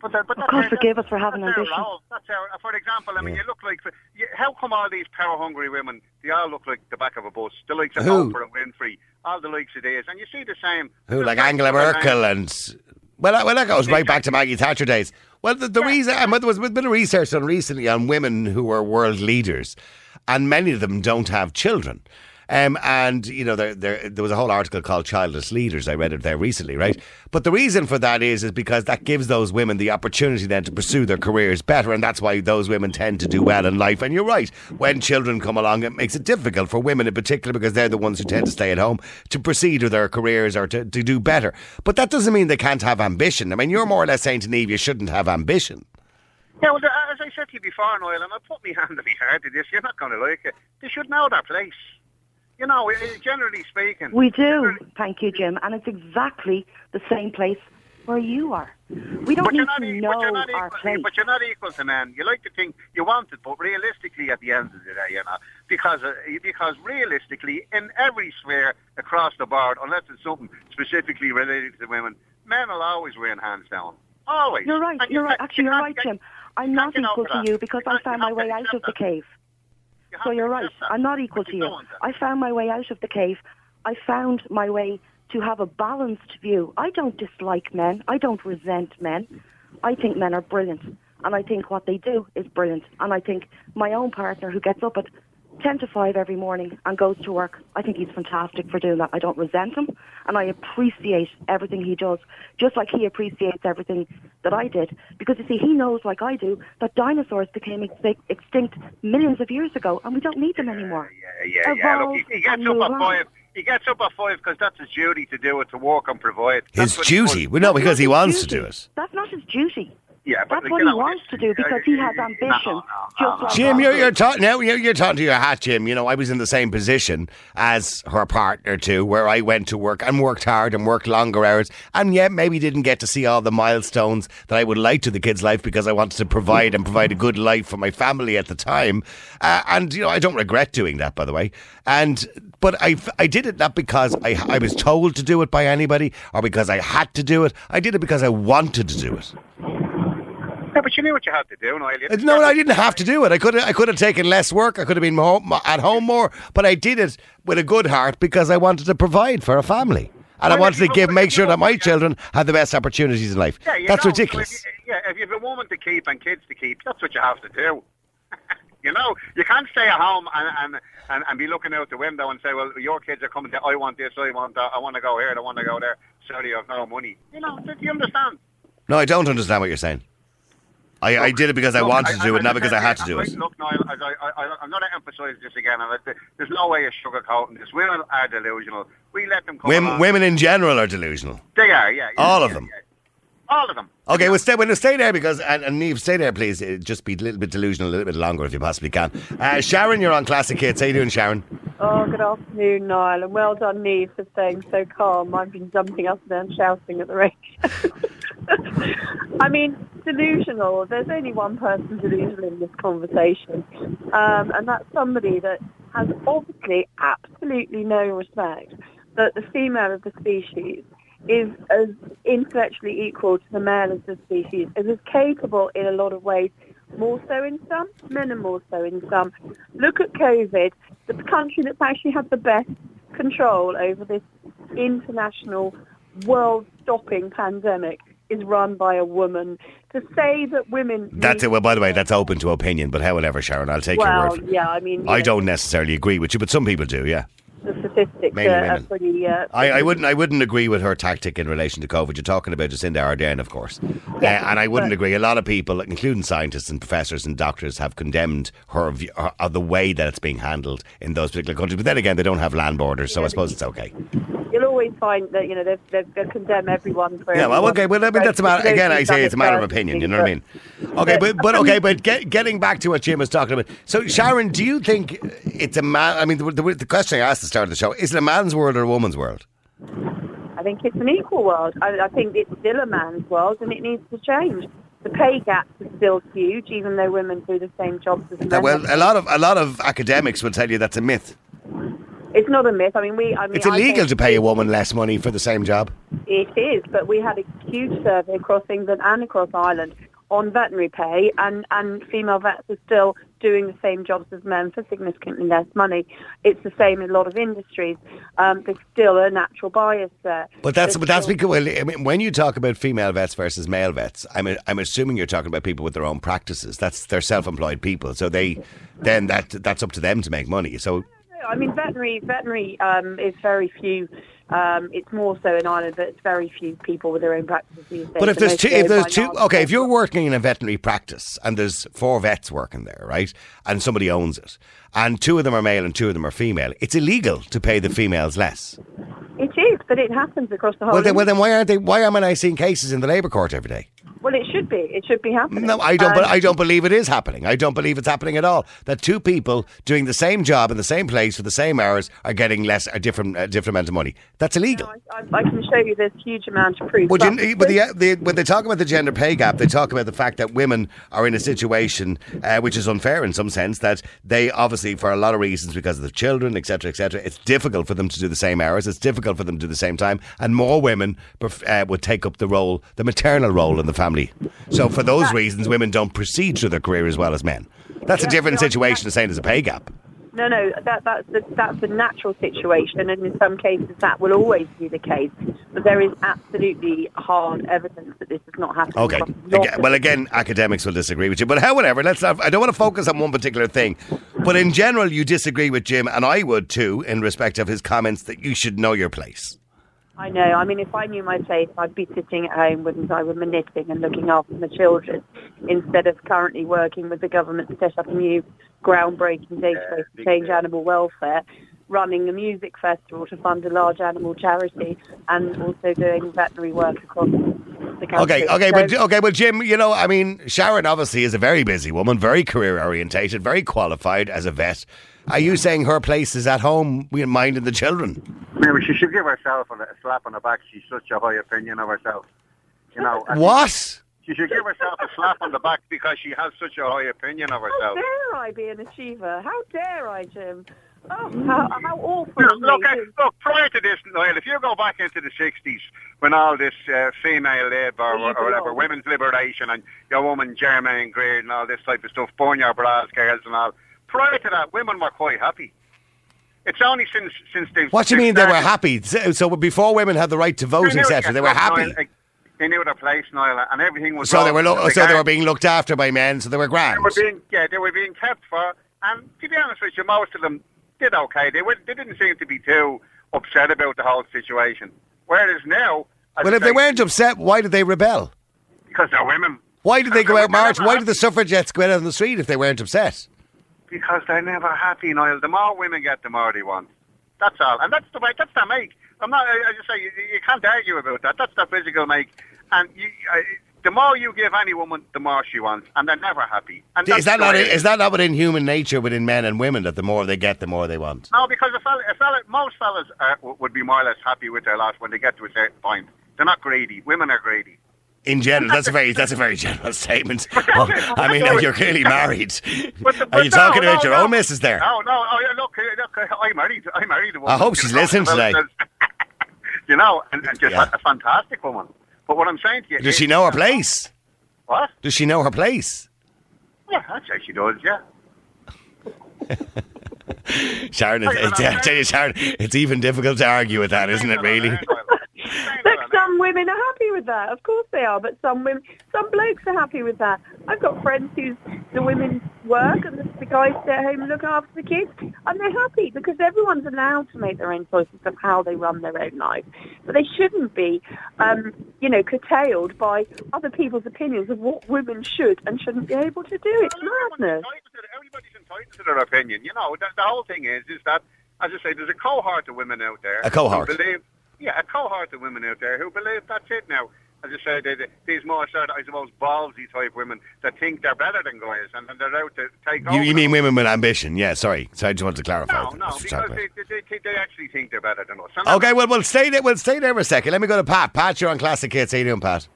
[0.00, 1.66] But, they're- but Of that's course, our- forgive us for having ambition.
[2.10, 3.80] That's our, for example, I mean, you look like,
[4.14, 7.30] you, how come all these power-hungry women, they all look like the back of a
[7.30, 8.32] bus, the likes of Who?
[8.32, 10.90] Oprah and Winfrey, all the likes of these, and you see the same.
[11.08, 12.76] Who, like Angela Merkel and.
[13.20, 15.12] Well, that, well, that goes right back to Maggie Thatcher days.
[15.42, 18.46] Well, the, the reason, and there was a bit of research done recently on women
[18.46, 19.74] who were world leaders,
[20.28, 22.00] and many of them don't have children.
[22.50, 25.86] Um, and, you know, there, there, there was a whole article called Childless Leaders.
[25.86, 26.98] I read it there recently, right?
[27.30, 30.64] But the reason for that is, is because that gives those women the opportunity then
[30.64, 31.92] to pursue their careers better.
[31.92, 34.00] And that's why those women tend to do well in life.
[34.00, 34.48] And you're right.
[34.78, 37.98] When children come along, it makes it difficult for women in particular because they're the
[37.98, 41.02] ones who tend to stay at home to proceed with their careers or to, to
[41.02, 41.52] do better.
[41.84, 43.52] But that doesn't mean they can't have ambition.
[43.52, 45.84] I mean, you're more or less saying to Neve, you shouldn't have ambition.
[46.62, 46.80] Yeah, well,
[47.12, 49.42] as I said to you before, Noel, and I put my hand on my heart
[49.44, 50.54] to this, you're not going to like it.
[50.80, 51.72] They should know their place.
[52.58, 52.90] You know,
[53.22, 54.10] generally speaking.
[54.12, 57.58] We do, thank you, Jim, and it's exactly the same place
[58.06, 58.74] where you are.
[58.88, 60.80] We don't need to e- know but you're not our equal.
[60.80, 60.98] place.
[61.02, 62.14] But you're not equal to men.
[62.16, 65.10] You like to think you want it, but realistically, at the end of the day,
[65.10, 65.36] you know,
[65.68, 71.78] because uh, because realistically, in every sphere across the board, unless it's something specifically related
[71.78, 73.94] to women, men will always win hands down.
[74.26, 74.66] Always.
[74.66, 74.98] You're right.
[75.00, 75.36] And You're right.
[75.38, 76.18] Actually, you you're right, Jim.
[76.56, 79.24] I'm not equal to you because I found my way out of the cave.
[80.12, 80.68] You So you're right.
[80.80, 80.90] that.
[80.92, 81.78] I'm not equal But to you you.
[82.02, 83.36] I found my way out of the cave.
[83.84, 85.00] I found my way
[85.32, 86.72] to have a balanced view.
[86.76, 88.02] I don't dislike men.
[88.08, 89.26] I don't resent men.
[89.82, 90.96] I think men are brilliant.
[91.24, 92.84] And I think what they do is brilliant.
[93.00, 95.06] And I think my own partner who gets up at
[95.62, 98.98] 10 to 5 every morning and goes to work, I think he's fantastic for doing
[98.98, 99.10] that.
[99.12, 99.88] I don't resent him.
[100.26, 102.18] And I appreciate everything he does,
[102.58, 104.06] just like he appreciates everything
[104.44, 104.96] that I did.
[105.18, 109.50] Because you see, he knows, like I do, that dinosaurs became extinct, extinct millions of
[109.50, 111.10] years ago and we don't need them anymore.
[111.44, 111.98] Yeah, yeah, yeah.
[112.04, 113.26] Look, he, he gets and up at five.
[113.54, 116.20] He gets up at five because that's his duty to do it, to work and
[116.20, 116.62] provide.
[116.72, 117.44] His That's what he duty.
[117.44, 117.52] does.
[117.52, 118.88] Well, no, because he wants his to do it.
[118.94, 119.92] That's not his duty.
[120.28, 122.50] Yeah, but That's what he wants to do because he has ambition.
[122.50, 122.84] No, no,
[123.18, 124.60] no, like Jim, I you're, you're talking now.
[124.60, 125.88] You're, you're talking to your hat, Jim.
[125.88, 129.68] You know, I was in the same position as her partner too, where I went
[129.68, 133.06] to work and worked hard and worked longer hours, and yet maybe didn't get to
[133.06, 136.18] see all the milestones that I would like to the kids' life because I wanted
[136.18, 139.02] to provide and provide a good life for my family at the time.
[139.40, 141.52] Uh, and you know, I don't regret doing that, by the way.
[141.86, 142.26] And
[142.60, 145.64] but I I did it not because I I was told to do it by
[145.64, 147.54] anybody or because I had to do it.
[147.70, 149.32] I did it because I wanted to do it.
[150.78, 151.98] Yeah, but you knew what you had to do, Noel.
[152.00, 153.32] You- Uh, No, I didn't have to do it.
[153.32, 154.78] I could have, I could have taken less work.
[154.78, 157.86] I could have been home, at home more, but I did it with a good
[157.86, 160.12] heart because I wanted to provide for a family.
[160.40, 163.38] And I wanted to give, make sure that my children had the best opportunities in
[163.38, 163.58] life.
[163.66, 164.50] Yeah, That's know, ridiculous.
[164.50, 166.78] So if you, yeah, if you have a woman to keep and kids to keep,
[166.84, 167.82] that's what you have to do.
[168.84, 171.96] you know, you can't stay at home and, and, and, and be looking out the
[171.96, 174.70] window and say, well, your kids are coming to, I want this, I want that,
[174.72, 175.96] I want to go here, I want to go there.
[176.28, 177.16] Sorry, you have no money.
[177.32, 178.38] You know, do you understand?
[178.88, 180.02] No, I don't understand what you're saying.
[181.00, 182.96] I, I did it because I Look, wanted to do it, not because I had
[182.96, 183.38] to do I- it.
[183.38, 185.78] Look, Niall, I, I, I, I'm going to emphasise this again.
[186.36, 187.72] There's no way of sugarcoating this.
[187.72, 188.86] Women are delusional.
[189.12, 191.40] We let them come Women, women in general are delusional.
[191.56, 192.08] They are, yeah.
[192.12, 192.64] yeah, All yeah, of them.
[192.72, 192.80] yeah.
[193.50, 193.88] All of them.
[194.08, 196.62] Okay, well, stay, well, stay there because, and, and Neve, stay there, please.
[196.80, 199.10] Just be a little bit delusional, a little bit longer if you possibly can.
[199.40, 200.80] Uh, Sharon, you're on Classic Hits.
[200.80, 201.42] How you doing, Sharon?
[201.80, 205.34] Oh, good afternoon, Niall, and well done, Neve, for staying so calm.
[205.34, 207.34] I've been jumping up and down shouting at the radio.
[209.40, 210.84] I mean, delusional.
[210.86, 213.64] There's only one person delusional in this conversation,
[214.12, 215.60] um, and that's somebody that
[215.94, 218.74] has obviously absolutely no respect
[219.16, 220.84] that the female of the species
[221.26, 221.88] is as
[222.24, 226.22] intellectually equal to the male of the species, is as capable in a lot of
[226.22, 226.50] ways,
[226.96, 229.32] more so in some, men are more so in some.
[229.74, 230.72] Look at COVID,
[231.06, 232.68] the country that's actually had the best
[233.14, 234.22] control over this
[234.76, 235.74] international,
[236.26, 239.58] world-stopping pandemic is run by a woman.
[239.92, 241.08] To say that women...
[241.12, 241.50] That's it.
[241.50, 244.30] Well, by the way, that's open to opinion, but however, Sharon, I'll take well, your
[244.30, 244.38] word.
[244.40, 244.52] for it.
[244.52, 245.08] yeah, I mean...
[245.08, 247.24] I know, don't necessarily agree with you, but some people do, yeah.
[247.64, 249.26] The statistics Mainly are, are pretty...
[249.26, 250.06] Uh, I, I wouldn't.
[250.06, 252.16] I wouldn't agree with her tactic in relation to COVID.
[252.16, 255.14] You're talking about Jacinda Ardern, of course, uh, and I wouldn't but- agree.
[255.14, 259.48] A lot of people, including scientists and professors and doctors, have condemned her view, uh,
[259.48, 261.76] the way that it's being handled in those particular countries.
[261.76, 263.92] But then again, they don't have land borders, so I suppose it's okay.
[264.88, 267.34] Always find that, you know, they've, they've, they condemn everyone for...
[267.34, 267.86] Yeah, well, okay.
[267.86, 268.66] Well, I mean, that's about.
[268.66, 270.00] Again, I say it's a matter of opinion.
[270.00, 270.42] You know what I mean?
[270.96, 273.66] Okay, but but okay, but get, getting back to what Jim was talking about.
[273.84, 276.18] So, Sharon, do you think it's a man?
[276.18, 278.14] I mean, the, the, the question I asked at the start of the show: Is
[278.14, 279.46] it a man's world or a woman's world?
[280.56, 281.74] I think it's an equal world.
[281.82, 284.64] I, I think it's still a man's world and it needs to change.
[285.04, 288.62] The pay gap is still huge, even though women do the same jobs as men.
[288.62, 291.36] Well, a lot of a lot of academics will tell you that's a myth.
[292.34, 292.94] It's not a myth.
[292.94, 293.34] I mean, we.
[293.36, 295.90] I mean, It's illegal to pay a woman less money for the same job.
[296.26, 299.94] It is, but we had a huge survey across England and across Ireland
[300.30, 304.70] on veterinary pay, and, and female vets are still doing the same jobs as men
[304.70, 306.06] for significantly less money.
[306.44, 307.96] It's the same in a lot of industries.
[308.36, 310.48] Um, there's still a natural bias there.
[310.62, 313.34] But that's There's but that's because well, I mean, when you talk about female vets
[313.34, 316.76] versus male vets, I'm I'm assuming you're talking about people with their own practices.
[316.76, 318.62] That's they're self-employed people, so they
[319.00, 320.76] then that that's up to them to make money.
[320.78, 321.04] So
[321.46, 324.08] I mean, veterinary veterinary um, is very few.
[324.50, 327.84] Um, it's more so in Ireland, but it's very few people with their own practices
[327.90, 328.16] these days.
[328.18, 331.38] But if there's two, if there's two, okay, if you're working in a veterinary practice
[331.44, 333.32] and there's four vets working there, right,
[333.66, 334.56] and somebody owns it,
[334.94, 337.60] and two of them are male and two of them are female, it's illegal to
[337.60, 338.78] pay the females less.
[339.38, 340.94] it is, but it happens across the whole.
[340.94, 341.76] Well, then, well, then why aren't they?
[341.76, 343.88] Why am I seeing cases in the labour court every day?
[344.30, 344.76] Well, it should be.
[344.76, 345.64] It should be happening.
[345.64, 346.10] No, I don't.
[346.10, 347.46] Um, but I don't believe it is happening.
[347.46, 348.66] I don't believe it's happening at all.
[348.84, 352.10] That two people doing the same job in the same place for the same hours
[352.26, 354.14] are getting less a different a different amount of money.
[354.36, 354.86] That's illegal.
[355.10, 357.08] I, I can show you this huge amount of proof.
[357.08, 359.66] Well, But you, but the, the, when they talk about the gender pay gap, they
[359.66, 363.32] talk about the fact that women are in a situation uh, which is unfair in
[363.32, 363.78] some sense.
[363.78, 367.38] That they obviously, for a lot of reasons, because of the children, etc., etc., it's
[367.46, 368.86] difficult for them to do the same hours.
[368.86, 372.26] It's difficult for them to do the same time, and more women uh, would take
[372.26, 374.17] up the role, the maternal role in the family.
[374.70, 377.66] So, for those reasons, women don't proceed through their career as well as men.
[378.06, 379.90] That's a different situation to saying there's a pay gap.
[380.38, 384.32] no, no, that, that's the, that's the natural situation, and in some cases that will
[384.32, 385.30] always be the case.
[385.72, 389.04] But there is absolutely hard evidence that this is not happening.
[389.04, 389.20] Okay.
[389.52, 392.42] Again, well, again, academics will disagree with you, but however, let's not.
[392.42, 393.96] I don't want to focus on one particular thing,
[394.44, 397.82] but in general, you disagree with Jim, and I would too, in respect of his
[397.82, 399.58] comments that you should know your place.
[400.18, 400.40] I know.
[400.40, 403.36] I mean, if I knew my place, I'd be sitting at home, wouldn't I, with
[403.36, 405.22] my knitting and looking after my children,
[405.68, 408.42] instead of currently working with the government to set up a new
[408.82, 411.42] groundbreaking database to change animal welfare,
[411.88, 417.00] running a music festival to fund a large animal charity, and also doing veterinary work
[417.04, 417.28] across.
[417.80, 421.62] Okay, okay, but okay, but Jim, you know, I mean, Sharon obviously is a very
[421.62, 424.84] busy woman, very career orientated, very qualified as a vet.
[425.28, 428.46] Are you saying her place is at home, we minding the children?
[428.54, 430.60] Maybe she should give herself a a slap on the back.
[430.72, 432.24] She's such a high opinion of herself.
[432.96, 433.24] You know.
[433.28, 434.00] and What?
[434.24, 437.04] She should give herself a slap on the back because she has such a high
[437.04, 437.80] opinion of herself.
[437.80, 438.06] How herself.
[438.32, 439.40] dare I be an achiever?
[439.42, 440.66] How dare I, Jim?
[441.10, 444.58] Oh, how, how awful Look, of look, uh, look, prior to this, Niall, if you
[444.60, 445.78] go back into the 60s
[446.20, 451.10] when all this uh, female labour or, or whatever, women's liberation and your woman Germaine
[451.10, 453.72] Greer and all this type of stuff, burn your bras, girls and all,
[454.06, 455.72] prior to that, women were quite happy.
[456.66, 457.90] It's only since since they've...
[457.90, 459.00] What do you they've mean they were happy?
[459.02, 461.82] So so before women had the right to vote, They knew- etc., they were happy.
[461.82, 462.10] Niall, like,
[462.58, 464.76] they knew their place, Niall, and everything was So they were, wrong.
[464.78, 466.96] lo- so they were being looked after by men, so they were grand.
[466.98, 470.04] They were being, yeah, they were being kept for, and to be honest with you,
[470.04, 470.60] most of them
[470.98, 471.50] did okay.
[471.50, 473.00] They, were, they didn't seem to be too
[473.32, 474.90] upset about the whole situation.
[475.26, 476.06] Whereas now,
[476.42, 478.32] Well, if they weren't upset, why did they rebel?
[478.86, 480.80] because they're women, Why did they go out march?
[480.80, 483.26] Why did the suffragettes go out on the street if they weren't upset?
[483.90, 485.40] because they're never happy, Niall.
[485.40, 486.88] The more women get, the more they want.
[487.40, 488.32] That's all, and that's the way.
[488.36, 488.92] That's their make.
[489.20, 489.46] I'm not.
[489.46, 491.36] I, just say you, you can't argue about that.
[491.38, 492.28] That's their physical make,
[492.72, 493.42] and you, I,
[493.88, 496.84] the more you give any woman, the more she wants, and they're never happy.
[496.94, 499.96] And Is that not is that not within human nature within men and women that
[499.96, 501.30] the more they get, the more they want?
[501.32, 504.50] No, because a fella, a fella, most fellas are, would be more or less happy
[504.50, 506.06] with their lot when they get to a certain point.
[506.36, 507.00] They're not greedy.
[507.06, 507.78] Women are greedy.
[508.26, 510.48] In general, that's a very that's a very general statement.
[510.54, 512.60] Well, I mean, you're clearly married.
[513.00, 514.24] But the- Are you no, talking no, about your no.
[514.24, 514.80] own missus there?
[514.80, 515.24] No, no.
[515.32, 516.18] Oh, yeah, look, uh, look.
[516.30, 516.84] uh, I married.
[516.94, 517.54] I married a woman.
[517.54, 518.52] I hope she's listening today.
[519.88, 520.90] you know, and, and just Yeah.
[520.92, 521.88] a fantastic woman.
[522.28, 524.12] But what I'm saying to you Does she know her place?
[524.66, 524.90] What?
[525.02, 526.08] Does she know her place?
[526.90, 527.76] Yeah, I'd say she does.
[527.82, 527.98] Yeah.
[530.92, 534.30] Sharon, it's, it's, I tell you, Sharon, it's even difficult to argue with that, isn't
[534.30, 534.40] it?
[534.40, 534.70] Really?
[536.18, 537.50] Look, some women are happy with that.
[537.50, 540.40] Of course they are, but some women, some blokes are happy with that.
[540.66, 541.56] I've got friends whose
[541.94, 545.10] the women work and the, the guys stay at home and look after the kids,
[545.20, 549.00] and they're happy because everyone's allowed to make their own choices of how they run
[549.00, 549.64] their own life.
[550.04, 551.00] But they shouldn't be,
[551.38, 556.14] um, you know, curtailed by other people's opinions of what women should and shouldn't be
[556.14, 556.72] able to do.
[556.82, 557.64] It's madness.
[558.14, 559.64] Everybody's entitled to their opinion.
[559.64, 561.22] You know, the, the whole thing is, is that,
[561.60, 563.40] as I say, there's a cohort of women out there.
[563.42, 563.88] A cohort.
[563.88, 564.22] Who believe,
[564.58, 567.10] yeah, a cohort of women out there who believe that's it now.
[567.44, 570.76] As I say, they, they, these more sort of, I suppose, ballsy type women that
[570.80, 573.22] think they're better than guys and, and they're out to take You, over.
[573.22, 574.36] you mean women with ambition?
[574.36, 574.90] Yeah, sorry.
[574.92, 575.84] So I just wanted to clarify.
[575.84, 575.98] No, that.
[576.00, 578.50] no, because they, they, they, they actually think they're better than us.
[578.56, 578.66] And.
[578.66, 579.62] Okay, well, we'll stay there.
[579.62, 580.50] We'll stay there for a second.
[580.50, 581.12] Let me go to Pat.
[581.12, 582.10] Pat, you're on Classic Hits.
[582.10, 582.66] How you doing, Pat?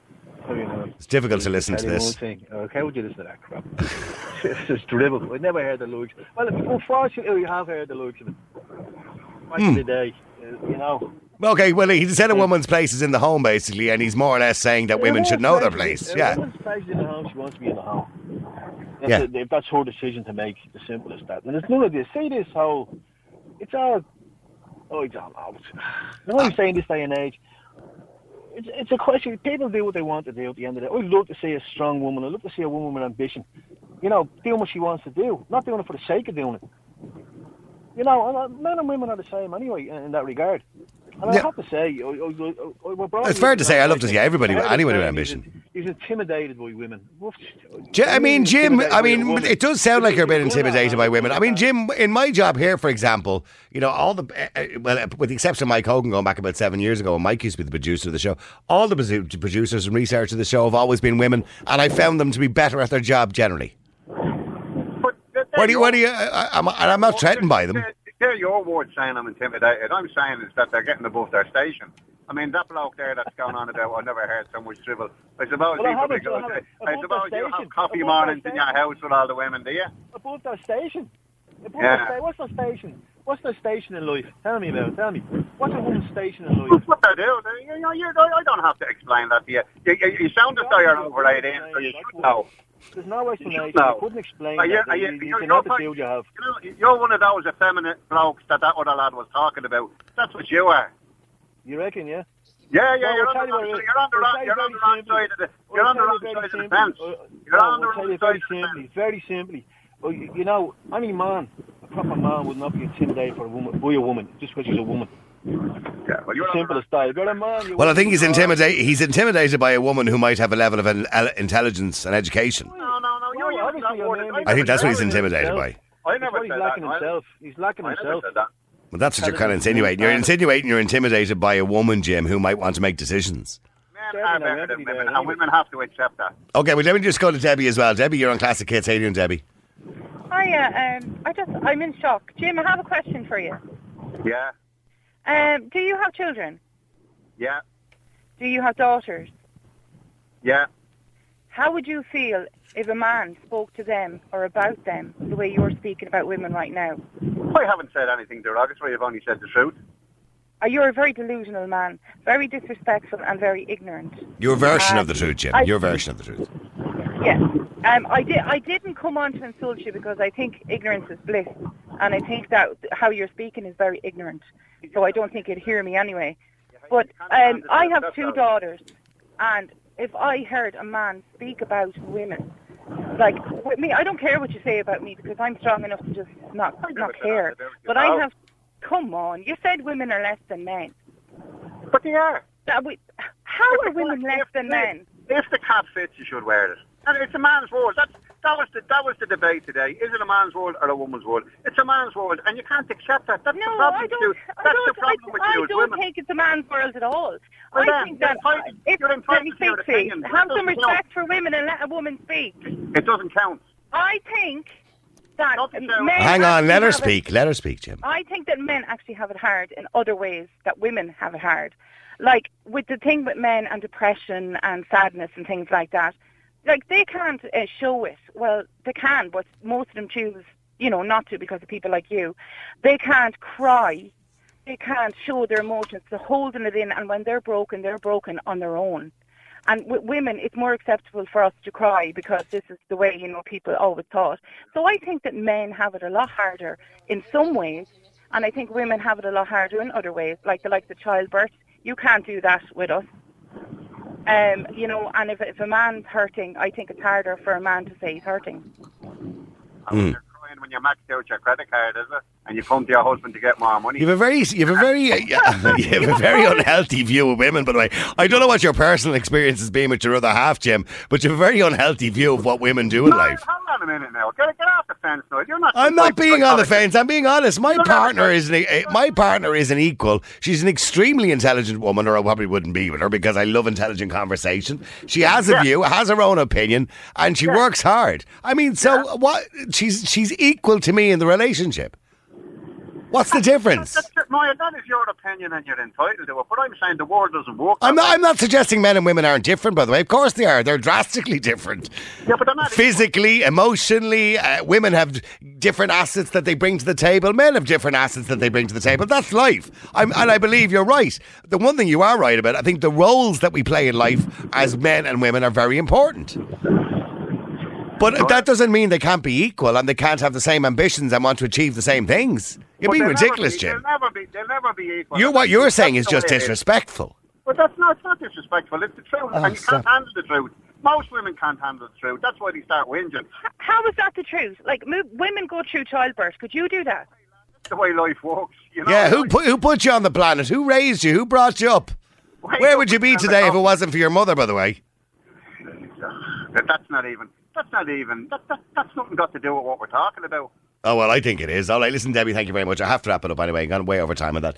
[0.47, 0.93] How you know?
[0.95, 2.03] It's difficult to listen to Tell this.
[2.05, 2.45] one thing.
[2.49, 3.65] Uh, how would you listen to that crap?
[4.45, 5.33] it's just dribble.
[5.33, 6.13] I never heard the likes.
[6.37, 8.33] Well, unfortunately, we have heard the likes of it.
[9.49, 9.73] Back in Hmm.
[9.75, 11.11] the day, uh, you know.
[11.41, 14.35] Okay, well, he said a woman's place is in the home, basically, and he's more
[14.35, 16.13] or less saying that women should know their place.
[16.13, 16.35] A Yeah.
[16.35, 17.27] woman's place is in the home.
[17.31, 18.05] She wants to be in the home.
[19.01, 19.19] That's Yeah.
[19.23, 21.43] it, if that's her decision to make, the simple as that.
[21.43, 22.07] And it's none of this.
[22.13, 22.87] See this whole.
[23.59, 24.01] It's all.
[24.91, 25.55] Oh, I don't know.
[25.73, 25.79] You
[26.27, 27.39] know what I'm saying this day and age?
[28.55, 29.37] It's, it's a question.
[29.39, 30.95] People do what they want to do at the end of the day.
[30.95, 32.23] I'd love to see a strong woman.
[32.23, 33.43] I'd love to see a woman with ambition.
[34.01, 35.45] You know, doing what she wants to do.
[35.49, 36.63] Not doing it for the sake of doing it.
[37.97, 40.63] You know, uh, men and women are the same anyway in that regard.
[41.21, 41.41] And I Yeah.
[41.43, 44.07] have to say, I, I, I, I, we're It's fair to say I love to
[44.07, 45.63] see everybody, with- anyone with ambition.
[45.73, 47.01] He's, is intimidated by women.
[47.91, 51.09] Ji- I mean, Jim, I mean, it does sound like you're a bit intimidated by
[51.09, 51.31] women.
[51.31, 54.79] I mean, Jim, in my job here, for example, you know, all the, uh, uh,
[54.81, 57.23] well, uh, with the exception of Mike Hogan going back about seven years ago, and
[57.23, 58.37] Mike used to be the producer of the show,
[58.69, 58.95] all the
[59.39, 62.39] producers and researchers of the show have always been women, and I found them to
[62.39, 63.75] be better at their job generally.
[65.55, 67.83] What do you, what do you, I, I'm, and I'm not threatened by them.
[68.73, 69.91] They're, they're your words saying I'm intimidated.
[69.91, 71.91] I'm saying is that they're getting above their station.
[72.29, 75.09] I mean, that bloke there that's going on about, I never heard so much dribble.
[75.39, 76.25] I suppose Well, I haven't-
[76.87, 79.71] I suppose you have coffee Above mornings in your house with all the women, do
[79.71, 79.85] you?
[80.15, 81.09] above their station.
[81.65, 82.07] Above Yeah.
[82.09, 83.01] their what's their station?
[83.25, 84.25] What's their station in life?
[84.43, 84.95] Tell me about it.
[84.97, 85.19] Tell me.
[85.57, 86.81] What's a woman's station in life?
[86.85, 87.41] What they do?
[87.43, 89.61] They, you know, I don't have to explain that to you.
[89.85, 92.47] You, you, you sound as though you're over 18, so you should know.
[92.93, 93.71] There's no explanation.
[93.77, 93.93] know.
[93.93, 94.89] You couldn't explain Are you- that.
[94.89, 96.25] are you- You, you, you're- can you're have the quite- field you have.
[96.61, 99.89] You know, you're one of those effeminate blokes that that other lad was talking about.
[100.17, 100.91] That's what you are.
[101.63, 102.23] You reckon, yeah?
[102.71, 103.85] Yeah, yeah, Well, you're, on the wrong, what side- it is.
[103.87, 106.01] you're on the wrong, you you're on the wrong side of the, you're on the
[106.03, 106.97] wrong side of the fence.
[107.45, 108.67] You're on the wrong you side very of the fence.
[108.73, 109.65] simply, very simply.
[110.01, 111.47] Well, you, you know, any man,
[111.93, 114.79] proper man, would not be intimidated for a woman, by a woman, just because she's
[114.79, 115.07] a woman.
[115.45, 117.13] Yeah, well, you're Simple as that.
[117.15, 118.85] You're a man, you Well, I think he's wouldn't- intimidated.
[118.85, 122.15] He's intimidated by a woman who might have a level of in- el- intelligence and
[122.15, 122.69] education.
[122.69, 123.31] No, no, no.
[123.37, 124.45] You're Well, using obviously, that word.
[124.47, 125.59] I I think that's what he's He's intimidated himself.
[126.05, 126.09] by.
[126.11, 126.91] I That's never he's said lacking that.
[127.01, 127.25] Himself.
[127.41, 128.23] He's lacking I never himself.
[128.25, 128.47] said that.
[128.91, 129.99] Well, that's what you're kind of insinuating.
[130.03, 133.59] You're insinuating you're intimidated by a woman, Jim, who might want to make decisions.
[134.13, 136.33] Men are better than women, and women have to accept that.
[136.55, 137.93] Okay, well, let me just go to Debbie as well.
[137.95, 138.85] Debbie, you're on Classic Hits.
[138.87, 139.43] How you doing, Debbie?
[140.33, 142.31] Hiya, um, I just, I'm in shock.
[142.37, 143.55] Jim, I have a question for you.
[144.25, 144.51] Yeah,
[145.25, 146.59] Um, do you have children?
[147.37, 147.59] yeah,
[148.39, 149.29] Do you have daughters?
[150.41, 150.65] yeah.
[151.49, 155.51] How would you feel if a man spoke to them or about them the way
[155.53, 156.97] you're speaking about women right now?
[157.55, 158.91] I haven't said anything derogatory.
[158.93, 159.75] I've only said the truth.
[160.63, 164.13] Uh, You're a very delusional man, very disrespectful and very ignorant.
[164.39, 165.53] Your version Uh, of the truth, Jim.
[165.53, 166.49] I- Your version of the truth.
[167.23, 167.41] Yes.
[167.85, 171.19] Um, I, did, I didn't come on to insult you because I think ignorance is
[171.25, 171.47] bliss.
[171.99, 174.41] And I think that how you're speaking is very ignorant.
[174.93, 176.37] So I don't think you'd hear me anyway.
[176.89, 178.79] But um, I have two daughters.
[179.39, 182.51] And if I heard a man speak about women,
[183.17, 186.03] like with me, I don't care what you say about me because I'm strong enough
[186.05, 187.55] to just not, not care.
[187.85, 188.33] But I have,
[188.81, 190.93] come on, you said women are less than men.
[191.91, 192.43] But they are.
[192.65, 192.97] That we,
[193.43, 195.05] how are women less than men?
[195.29, 196.77] If the cap fits, you should wear it.
[197.05, 197.93] And it's a man's world.
[197.97, 198.11] That's
[198.43, 199.91] that was the that was the debate today.
[200.01, 201.43] Is it a man's world or a woman's world?
[201.65, 203.43] It's a man's world, and you can't accept that.
[203.43, 204.21] That's the problem I don't.
[204.21, 204.33] you.
[204.57, 204.87] I That's don't.
[204.87, 205.99] the problem with I, you I don't women.
[205.99, 207.37] think it's a man's world at all.
[207.73, 209.95] Well, I then, think you're that entitled- if, you're let entitled me to your speak,
[209.95, 210.23] opinion.
[210.23, 210.77] Have some doesn't count.
[210.77, 212.55] respect for women and let a woman speak.
[212.63, 213.61] It doesn't count.
[213.93, 214.67] I think
[215.37, 217.31] that men Hang on, let her have it- speak.
[217.31, 217.99] Let her speak, Jim.
[218.03, 221.41] I think that men actually have it hard in other ways that women have it
[221.41, 221.73] hard.
[222.19, 226.13] like with the thing with men and depression and sadness and things like that,
[226.65, 228.17] like they can't uh, show it.
[228.33, 230.43] Well, they can, but most of them choose,
[230.79, 232.35] you know, not to because of people like you.
[232.83, 234.11] They can't cry.
[234.65, 236.03] They can't show their emotions.
[236.09, 239.11] They're holding it in, and when they're broken, they're broken on their own.
[239.67, 243.17] And with women, it's more acceptable for us to cry because this is the way,
[243.17, 244.39] you know, people always thought.
[244.73, 247.87] So I think that men have it a lot harder in some ways,
[248.31, 250.89] and I think women have it a lot harder in other ways, like the likes
[250.89, 251.51] of childbirth.
[251.83, 253.05] You can't do that with us.
[254.27, 257.61] Um, you know, and if, if a man's hurting, I think it's harder for a
[257.61, 258.63] man to say he's hurting.
[259.03, 260.15] Mm.
[260.15, 262.21] Crying when you maxed out your credit card, is it?
[262.45, 263.99] And you come to your husband to get more money.
[263.99, 265.17] You have a very, you have a very, uh,
[265.77, 267.65] you have a very unhealthy view of women.
[267.65, 270.29] By the way, I don't know what your personal experience has been with your other
[270.29, 273.43] half, Jim, but you have a very unhealthy view of what women do in life.
[273.83, 274.31] A minute now.
[274.31, 275.23] Get, get off the fence.
[275.29, 275.73] You're not.
[275.75, 276.95] I'm not being on the fence.
[276.95, 277.59] I'm being honest.
[277.59, 280.23] My You're partner is an, uh, my partner is an equal.
[280.39, 283.67] She's an extremely intelligent woman, or I probably wouldn't be with her because I love
[283.67, 284.85] intelligent conversation.
[285.07, 285.63] She has a Yeah.
[285.63, 288.23] view, has her own opinion, and she works hard.
[288.43, 289.45] I mean, so what?
[289.71, 291.97] She's she's equal to me in the relationship.
[293.13, 293.93] What's the difference?
[293.93, 296.45] That's, that's, Maya, that is your opinion and you're entitled to it.
[296.49, 297.77] But I'm saying the world doesn't work.
[297.79, 298.09] I'm not.
[298.09, 298.15] way.
[298.15, 299.75] I'm not suggesting men and women aren't different.
[299.75, 300.63] By the way, of course they are.
[300.63, 301.91] They're drastically different.
[302.27, 302.71] Yeah, but they're not.
[302.71, 305.21] Physically, emotionally, uh, women have
[305.59, 307.33] different assets that they bring to the table.
[307.33, 309.05] Men have different assets that they bring to the table.
[309.05, 309.69] That's life.
[309.93, 311.15] I'm, and I believe you're right.
[311.47, 313.95] The one thing you are right about, I think the roles that we play in
[313.95, 316.35] life as men and women are very important.
[317.99, 321.13] But that doesn't mean they can't be equal and they can't have the same ambitions
[321.13, 322.57] and want to achieve the same things.
[322.83, 323.81] You're But being ridiculous, be- Jim.
[323.81, 324.25] They'll never be.
[324.25, 325.17] They'll never be equal.
[325.17, 327.15] You're, what you're saying is just disrespectful.
[327.45, 327.95] But that's not.
[327.95, 328.83] It's not disrespectful.
[328.83, 329.83] It's the truth, Oh, and you stop.
[329.83, 330.51] can't handle the truth.
[330.83, 332.19] Most women can't handle the truth.
[332.21, 333.25] That's why they start whinging.
[333.59, 334.57] How is that the truth?
[334.65, 336.35] Like mo- women go through childbirth.
[336.39, 337.07] Could you do that?
[337.53, 338.55] That's the way life works.
[338.73, 338.91] You know.
[338.91, 340.49] Yeah, who put, who put you on the planet?
[340.49, 341.13] Who raised you?
[341.13, 341.91] Who brought you up?
[342.41, 344.81] Where would you be today if it wasn't for your mother, by the way?
[346.67, 347.29] That's not even.
[347.55, 348.27] That's not even.
[348.29, 350.51] That, that, that's nothing got to do with what we're talking about.
[350.85, 351.69] Oh, well, I think it is.
[351.69, 352.81] All right, listen, Debbie, thank you very much.
[352.81, 353.65] I have to wrap it up anyway.
[353.67, 354.57] Gone way over time on that.